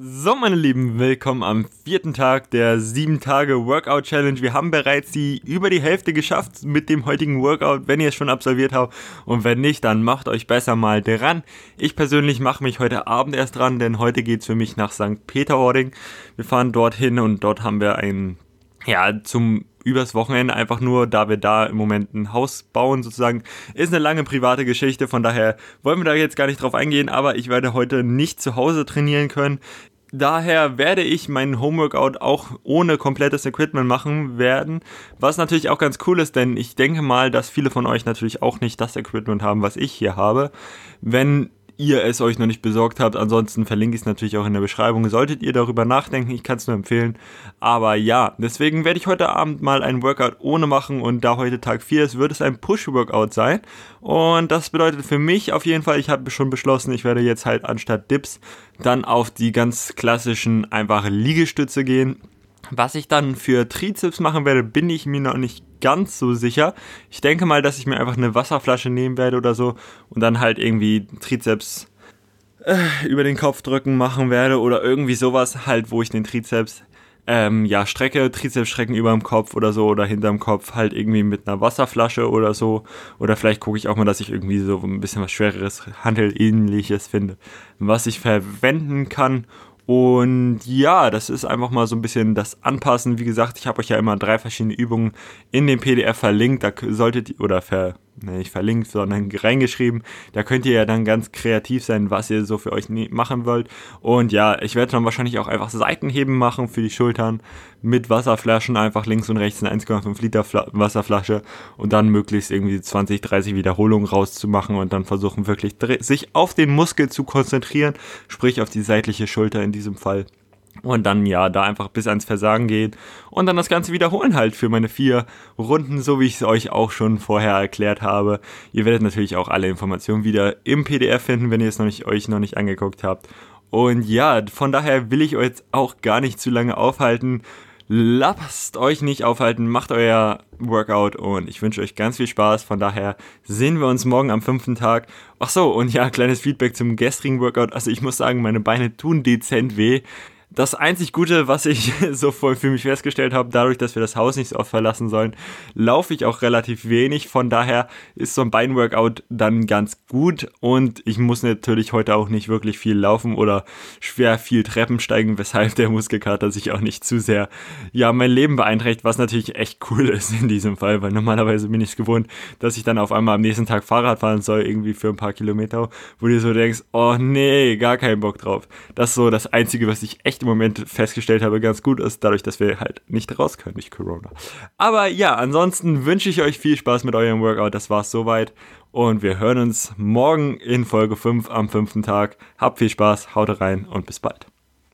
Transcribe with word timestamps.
So, 0.00 0.36
meine 0.36 0.54
Lieben, 0.54 1.00
willkommen 1.00 1.42
am 1.42 1.66
vierten 1.84 2.14
Tag 2.14 2.52
der 2.52 2.78
7-Tage-Workout-Challenge. 2.78 4.40
Wir 4.40 4.52
haben 4.52 4.70
bereits 4.70 5.10
die 5.10 5.42
über 5.44 5.70
die 5.70 5.80
Hälfte 5.80 6.12
geschafft 6.12 6.62
mit 6.62 6.88
dem 6.88 7.04
heutigen 7.04 7.42
Workout, 7.42 7.88
wenn 7.88 7.98
ihr 7.98 8.10
es 8.10 8.14
schon 8.14 8.28
absolviert 8.28 8.72
habt. 8.72 8.94
Und 9.24 9.42
wenn 9.42 9.60
nicht, 9.60 9.82
dann 9.82 10.04
macht 10.04 10.28
euch 10.28 10.46
besser 10.46 10.76
mal 10.76 11.02
dran. 11.02 11.42
Ich 11.78 11.96
persönlich 11.96 12.38
mache 12.38 12.62
mich 12.62 12.78
heute 12.78 13.08
Abend 13.08 13.34
erst 13.34 13.56
dran, 13.56 13.80
denn 13.80 13.98
heute 13.98 14.22
geht's 14.22 14.46
für 14.46 14.54
mich 14.54 14.76
nach 14.76 14.92
St. 14.92 15.26
Peter-Ording. 15.26 15.90
Wir 16.36 16.44
fahren 16.44 16.70
dorthin 16.70 17.18
und 17.18 17.42
dort 17.42 17.64
haben 17.64 17.80
wir 17.80 17.96
ein, 17.96 18.36
ja, 18.86 19.24
zum 19.24 19.64
übers 19.88 20.14
Wochenende 20.14 20.54
einfach 20.54 20.80
nur, 20.80 21.06
da 21.06 21.28
wir 21.28 21.36
da 21.36 21.66
im 21.66 21.76
Moment 21.76 22.14
ein 22.14 22.32
Haus 22.32 22.62
bauen 22.62 23.02
sozusagen. 23.02 23.42
Ist 23.74 23.92
eine 23.92 24.02
lange 24.02 24.24
private 24.24 24.64
Geschichte, 24.64 25.08
von 25.08 25.22
daher 25.22 25.56
wollen 25.82 25.98
wir 25.98 26.04
da 26.04 26.14
jetzt 26.14 26.36
gar 26.36 26.46
nicht 26.46 26.62
drauf 26.62 26.74
eingehen, 26.74 27.08
aber 27.08 27.36
ich 27.36 27.48
werde 27.48 27.72
heute 27.72 28.02
nicht 28.02 28.40
zu 28.40 28.56
Hause 28.56 28.84
trainieren 28.84 29.28
können. 29.28 29.60
Daher 30.10 30.78
werde 30.78 31.02
ich 31.02 31.28
meinen 31.28 31.60
Homeworkout 31.60 32.22
auch 32.22 32.52
ohne 32.62 32.96
komplettes 32.96 33.44
Equipment 33.44 33.86
machen 33.86 34.38
werden, 34.38 34.80
was 35.18 35.36
natürlich 35.36 35.68
auch 35.68 35.76
ganz 35.76 35.98
cool 36.06 36.20
ist, 36.20 36.34
denn 36.34 36.56
ich 36.56 36.76
denke 36.76 37.02
mal, 37.02 37.30
dass 37.30 37.50
viele 37.50 37.70
von 37.70 37.86
euch 37.86 38.06
natürlich 38.06 38.40
auch 38.40 38.60
nicht 38.62 38.80
das 38.80 38.96
Equipment 38.96 39.42
haben, 39.42 39.60
was 39.60 39.76
ich 39.76 39.92
hier 39.92 40.16
habe. 40.16 40.50
Wenn 41.02 41.50
ihr 41.78 42.04
es 42.04 42.20
euch 42.20 42.38
noch 42.38 42.46
nicht 42.46 42.60
besorgt 42.60 43.00
habt. 43.00 43.16
Ansonsten 43.16 43.64
verlinke 43.64 43.94
ich 43.94 44.02
es 44.02 44.06
natürlich 44.06 44.36
auch 44.36 44.44
in 44.44 44.52
der 44.52 44.60
Beschreibung. 44.60 45.08
Solltet 45.08 45.42
ihr 45.42 45.52
darüber 45.52 45.84
nachdenken, 45.84 46.32
ich 46.32 46.42
kann 46.42 46.58
es 46.58 46.66
nur 46.66 46.76
empfehlen. 46.76 47.16
Aber 47.60 47.94
ja, 47.94 48.34
deswegen 48.36 48.84
werde 48.84 48.98
ich 48.98 49.06
heute 49.06 49.30
Abend 49.30 49.62
mal 49.62 49.82
ein 49.82 50.02
Workout 50.02 50.36
ohne 50.40 50.66
machen 50.66 51.00
und 51.00 51.22
da 51.24 51.36
heute 51.36 51.60
Tag 51.60 51.82
4 51.82 52.04
ist, 52.04 52.18
wird 52.18 52.32
es 52.32 52.42
ein 52.42 52.58
Push-Workout 52.58 53.32
sein. 53.32 53.60
Und 54.00 54.50
das 54.50 54.70
bedeutet 54.70 55.06
für 55.06 55.18
mich 55.18 55.52
auf 55.52 55.64
jeden 55.64 55.84
Fall, 55.84 55.98
ich 55.98 56.10
habe 56.10 56.30
schon 56.30 56.50
beschlossen, 56.50 56.92
ich 56.92 57.04
werde 57.04 57.20
jetzt 57.20 57.46
halt 57.46 57.64
anstatt 57.64 58.10
Dips 58.10 58.40
dann 58.80 59.04
auf 59.04 59.30
die 59.30 59.52
ganz 59.52 59.94
klassischen 59.96 60.70
einfache 60.70 61.08
Liegestütze 61.08 61.84
gehen 61.84 62.16
was 62.70 62.94
ich 62.94 63.08
dann 63.08 63.36
für 63.36 63.68
Trizeps 63.68 64.20
machen 64.20 64.44
werde, 64.44 64.62
bin 64.62 64.90
ich 64.90 65.06
mir 65.06 65.20
noch 65.20 65.36
nicht 65.36 65.64
ganz 65.80 66.18
so 66.18 66.34
sicher. 66.34 66.74
Ich 67.10 67.20
denke 67.20 67.46
mal, 67.46 67.62
dass 67.62 67.78
ich 67.78 67.86
mir 67.86 67.98
einfach 67.98 68.16
eine 68.16 68.34
Wasserflasche 68.34 68.90
nehmen 68.90 69.16
werde 69.18 69.36
oder 69.36 69.54
so 69.54 69.74
und 70.10 70.20
dann 70.20 70.40
halt 70.40 70.58
irgendwie 70.58 71.06
Trizeps 71.20 71.86
äh, 72.64 73.06
über 73.06 73.24
den 73.24 73.36
Kopf 73.36 73.62
drücken 73.62 73.96
machen 73.96 74.30
werde 74.30 74.60
oder 74.60 74.82
irgendwie 74.82 75.14
sowas 75.14 75.66
halt, 75.66 75.90
wo 75.90 76.02
ich 76.02 76.10
den 76.10 76.24
Trizeps 76.24 76.82
ähm, 77.30 77.66
ja, 77.66 77.84
strecke, 77.84 78.30
Trizeps 78.30 78.70
strecken 78.70 78.94
über 78.94 79.10
dem 79.10 79.22
Kopf 79.22 79.54
oder 79.54 79.74
so 79.74 79.86
oder 79.86 80.06
hinterm 80.06 80.38
Kopf 80.38 80.74
halt 80.74 80.94
irgendwie 80.94 81.22
mit 81.22 81.46
einer 81.46 81.60
Wasserflasche 81.60 82.30
oder 82.30 82.54
so. 82.54 82.84
Oder 83.18 83.36
vielleicht 83.36 83.60
gucke 83.60 83.76
ich 83.76 83.86
auch 83.86 83.96
mal, 83.96 84.06
dass 84.06 84.20
ich 84.20 84.32
irgendwie 84.32 84.58
so 84.60 84.80
ein 84.82 85.00
bisschen 85.00 85.20
was 85.20 85.30
schwereres, 85.30 85.86
Handelähnliches 86.02 87.06
finde, 87.06 87.36
was 87.78 88.06
ich 88.06 88.18
verwenden 88.18 89.10
kann, 89.10 89.46
und 89.88 90.60
ja, 90.66 91.08
das 91.08 91.30
ist 91.30 91.46
einfach 91.46 91.70
mal 91.70 91.86
so 91.86 91.96
ein 91.96 92.02
bisschen 92.02 92.34
das 92.34 92.62
Anpassen. 92.62 93.18
Wie 93.18 93.24
gesagt, 93.24 93.56
ich 93.56 93.66
habe 93.66 93.78
euch 93.78 93.88
ja 93.88 93.96
immer 93.96 94.16
drei 94.16 94.38
verschiedene 94.38 94.74
Übungen 94.74 95.12
in 95.50 95.66
dem 95.66 95.80
PDF 95.80 96.18
verlinkt. 96.18 96.62
Da 96.62 96.72
solltet 96.90 97.30
ihr, 97.30 97.40
oder 97.40 97.62
ver, 97.62 97.94
nicht 98.22 98.50
verlinkt, 98.50 98.90
sondern 98.90 99.30
reingeschrieben. 99.32 100.02
Da 100.32 100.42
könnt 100.42 100.66
ihr 100.66 100.72
ja 100.72 100.84
dann 100.84 101.04
ganz 101.04 101.32
kreativ 101.32 101.84
sein, 101.84 102.10
was 102.10 102.30
ihr 102.30 102.44
so 102.44 102.58
für 102.58 102.72
euch 102.72 102.88
ne, 102.88 103.08
machen 103.10 103.44
wollt. 103.44 103.68
Und 104.00 104.32
ja, 104.32 104.60
ich 104.62 104.74
werde 104.74 104.92
dann 104.92 105.04
wahrscheinlich 105.04 105.38
auch 105.38 105.48
einfach 105.48 105.70
Seitenheben 105.70 106.36
machen 106.36 106.68
für 106.68 106.82
die 106.82 106.90
Schultern 106.90 107.40
mit 107.82 108.10
Wasserflaschen, 108.10 108.76
einfach 108.76 109.06
links 109.06 109.28
und 109.28 109.36
rechts 109.36 109.62
eine 109.62 109.74
1,5 109.74 110.20
Liter 110.20 110.44
Fla 110.44 110.66
Wasserflasche 110.72 111.42
und 111.76 111.92
dann 111.92 112.08
möglichst 112.08 112.50
irgendwie 112.50 112.80
20, 112.80 113.20
30 113.20 113.54
Wiederholungen 113.54 114.08
rauszumachen 114.08 114.76
und 114.76 114.92
dann 114.92 115.04
versuchen 115.04 115.46
wirklich 115.46 115.76
sich 116.00 116.34
auf 116.34 116.54
den 116.54 116.70
Muskel 116.70 117.08
zu 117.08 117.24
konzentrieren, 117.24 117.94
sprich 118.26 118.60
auf 118.60 118.70
die 118.70 118.82
seitliche 118.82 119.26
Schulter 119.26 119.62
in 119.62 119.72
diesem 119.72 119.94
Fall. 119.94 120.26
Und 120.82 121.04
dann 121.04 121.26
ja, 121.26 121.48
da 121.48 121.62
einfach 121.62 121.88
bis 121.88 122.06
ans 122.06 122.24
Versagen 122.24 122.68
geht 122.68 122.96
und 123.30 123.46
dann 123.46 123.56
das 123.56 123.68
Ganze 123.68 123.92
wiederholen 123.92 124.34
halt 124.34 124.54
für 124.54 124.68
meine 124.68 124.88
vier 124.88 125.26
Runden, 125.58 126.00
so 126.00 126.20
wie 126.20 126.26
ich 126.26 126.36
es 126.36 126.42
euch 126.42 126.70
auch 126.70 126.90
schon 126.90 127.18
vorher 127.18 127.54
erklärt 127.54 128.02
habe. 128.02 128.40
Ihr 128.72 128.84
werdet 128.84 129.02
natürlich 129.02 129.36
auch 129.36 129.48
alle 129.48 129.68
Informationen 129.68 130.24
wieder 130.24 130.56
im 130.64 130.84
PDF 130.84 131.22
finden, 131.22 131.50
wenn 131.50 131.60
ihr 131.60 131.68
es 131.68 131.78
noch 131.78 131.86
nicht, 131.86 132.06
euch 132.06 132.28
noch 132.28 132.38
nicht 132.38 132.56
angeguckt 132.56 133.02
habt. 133.02 133.28
Und 133.70 134.02
ja, 134.02 134.42
von 134.52 134.72
daher 134.72 135.10
will 135.10 135.20
ich 135.20 135.36
euch 135.36 135.52
auch 135.72 136.00
gar 136.00 136.20
nicht 136.20 136.40
zu 136.40 136.50
lange 136.50 136.76
aufhalten. 136.76 137.42
Lasst 137.90 138.76
euch 138.76 139.00
nicht 139.00 139.24
aufhalten, 139.24 139.66
macht 139.66 139.92
euer 139.92 140.40
Workout 140.58 141.16
und 141.16 141.48
ich 141.48 141.62
wünsche 141.62 141.80
euch 141.80 141.94
ganz 141.94 142.18
viel 142.18 142.26
Spaß. 142.26 142.62
Von 142.62 142.78
daher 142.78 143.16
sehen 143.44 143.80
wir 143.80 143.86
uns 143.86 144.04
morgen 144.04 144.30
am 144.30 144.42
fünften 144.42 144.74
Tag. 144.74 145.06
Ach 145.38 145.48
so, 145.48 145.70
und 145.70 145.90
ja, 145.92 146.10
kleines 146.10 146.40
Feedback 146.40 146.76
zum 146.76 146.96
gestrigen 146.96 147.40
Workout. 147.40 147.72
Also 147.72 147.90
ich 147.90 148.02
muss 148.02 148.18
sagen, 148.18 148.42
meine 148.42 148.60
Beine 148.60 148.94
tun 148.96 149.22
dezent 149.22 149.78
weh 149.78 150.02
das 150.50 150.74
einzig 150.74 151.12
Gute, 151.12 151.46
was 151.46 151.66
ich 151.66 151.92
so 152.12 152.32
voll 152.32 152.56
für 152.56 152.70
mich 152.70 152.82
festgestellt 152.82 153.32
habe, 153.32 153.50
dadurch, 153.52 153.78
dass 153.78 153.94
wir 153.94 154.00
das 154.00 154.16
Haus 154.16 154.36
nicht 154.36 154.48
so 154.48 154.56
oft 154.56 154.70
verlassen 154.70 155.08
sollen, 155.08 155.36
laufe 155.74 156.14
ich 156.14 156.24
auch 156.24 156.42
relativ 156.42 156.88
wenig. 156.88 157.28
Von 157.28 157.50
daher 157.50 157.88
ist 158.14 158.34
so 158.34 158.42
ein 158.42 158.50
Beinworkout 158.50 159.22
dann 159.28 159.66
ganz 159.66 160.06
gut 160.08 160.48
und 160.60 161.02
ich 161.04 161.18
muss 161.18 161.42
natürlich 161.42 161.92
heute 161.92 162.16
auch 162.16 162.28
nicht 162.28 162.48
wirklich 162.48 162.78
viel 162.78 162.96
laufen 162.96 163.34
oder 163.34 163.64
schwer 164.00 164.38
viel 164.38 164.62
Treppen 164.62 165.00
steigen, 165.00 165.38
weshalb 165.38 165.74
der 165.74 165.90
Muskelkater 165.90 166.50
sich 166.50 166.72
auch 166.72 166.80
nicht 166.80 167.04
zu 167.04 167.20
sehr, 167.20 167.48
ja, 167.92 168.12
mein 168.12 168.30
Leben 168.30 168.56
beeinträchtigt, 168.56 169.04
was 169.04 169.18
natürlich 169.18 169.56
echt 169.56 169.78
cool 169.90 170.08
ist 170.08 170.32
in 170.32 170.48
diesem 170.48 170.76
Fall, 170.76 171.02
weil 171.02 171.12
normalerweise 171.12 171.68
bin 171.68 171.80
ich 171.80 171.90
es 171.90 171.96
gewohnt, 171.96 172.26
dass 172.58 172.76
ich 172.76 172.84
dann 172.84 172.98
auf 172.98 173.12
einmal 173.12 173.34
am 173.34 173.42
nächsten 173.42 173.66
Tag 173.66 173.84
Fahrrad 173.84 174.20
fahren 174.20 174.42
soll, 174.42 174.62
irgendwie 174.62 174.94
für 174.94 175.08
ein 175.08 175.16
paar 175.16 175.32
Kilometer, 175.32 175.90
wo 176.18 176.26
du 176.26 176.40
so 176.40 176.52
denkst, 176.52 176.82
oh 176.92 177.16
nee, 177.18 177.76
gar 177.76 177.98
keinen 177.98 178.20
Bock 178.20 178.38
drauf. 178.38 178.66
Das 178.94 179.10
ist 179.10 179.14
so 179.14 179.30
das 179.30 179.46
Einzige, 179.46 179.86
was 179.86 180.02
ich 180.02 180.18
echt 180.24 180.37
echt 180.38 180.42
im 180.42 180.48
Moment 180.48 180.84
festgestellt 180.88 181.42
habe, 181.42 181.60
ganz 181.60 181.82
gut 181.82 181.98
ist, 181.98 182.22
dadurch, 182.22 182.42
dass 182.44 182.60
wir 182.60 182.78
halt 182.78 183.02
nicht 183.08 183.38
raus 183.38 183.58
können 183.58 183.74
durch 183.74 183.90
Corona. 183.90 184.30
Aber 184.76 185.08
ja, 185.08 185.34
ansonsten 185.34 186.04
wünsche 186.04 186.28
ich 186.28 186.42
euch 186.42 186.58
viel 186.58 186.76
Spaß 186.76 187.02
mit 187.02 187.16
eurem 187.16 187.40
Workout. 187.40 187.74
Das 187.74 187.90
war's 187.90 188.10
soweit. 188.12 188.52
Und 188.92 189.22
wir 189.22 189.38
hören 189.38 189.58
uns 189.58 189.92
morgen 189.96 190.56
in 190.58 190.84
Folge 190.84 191.16
5 191.16 191.50
am 191.50 191.68
fünften 191.68 192.02
Tag. 192.02 192.36
Habt 192.56 192.78
viel 192.78 192.88
Spaß, 192.88 193.34
haut 193.34 193.60
rein 193.60 193.84
und 193.86 194.06
bis 194.06 194.20
bald. 194.20 194.46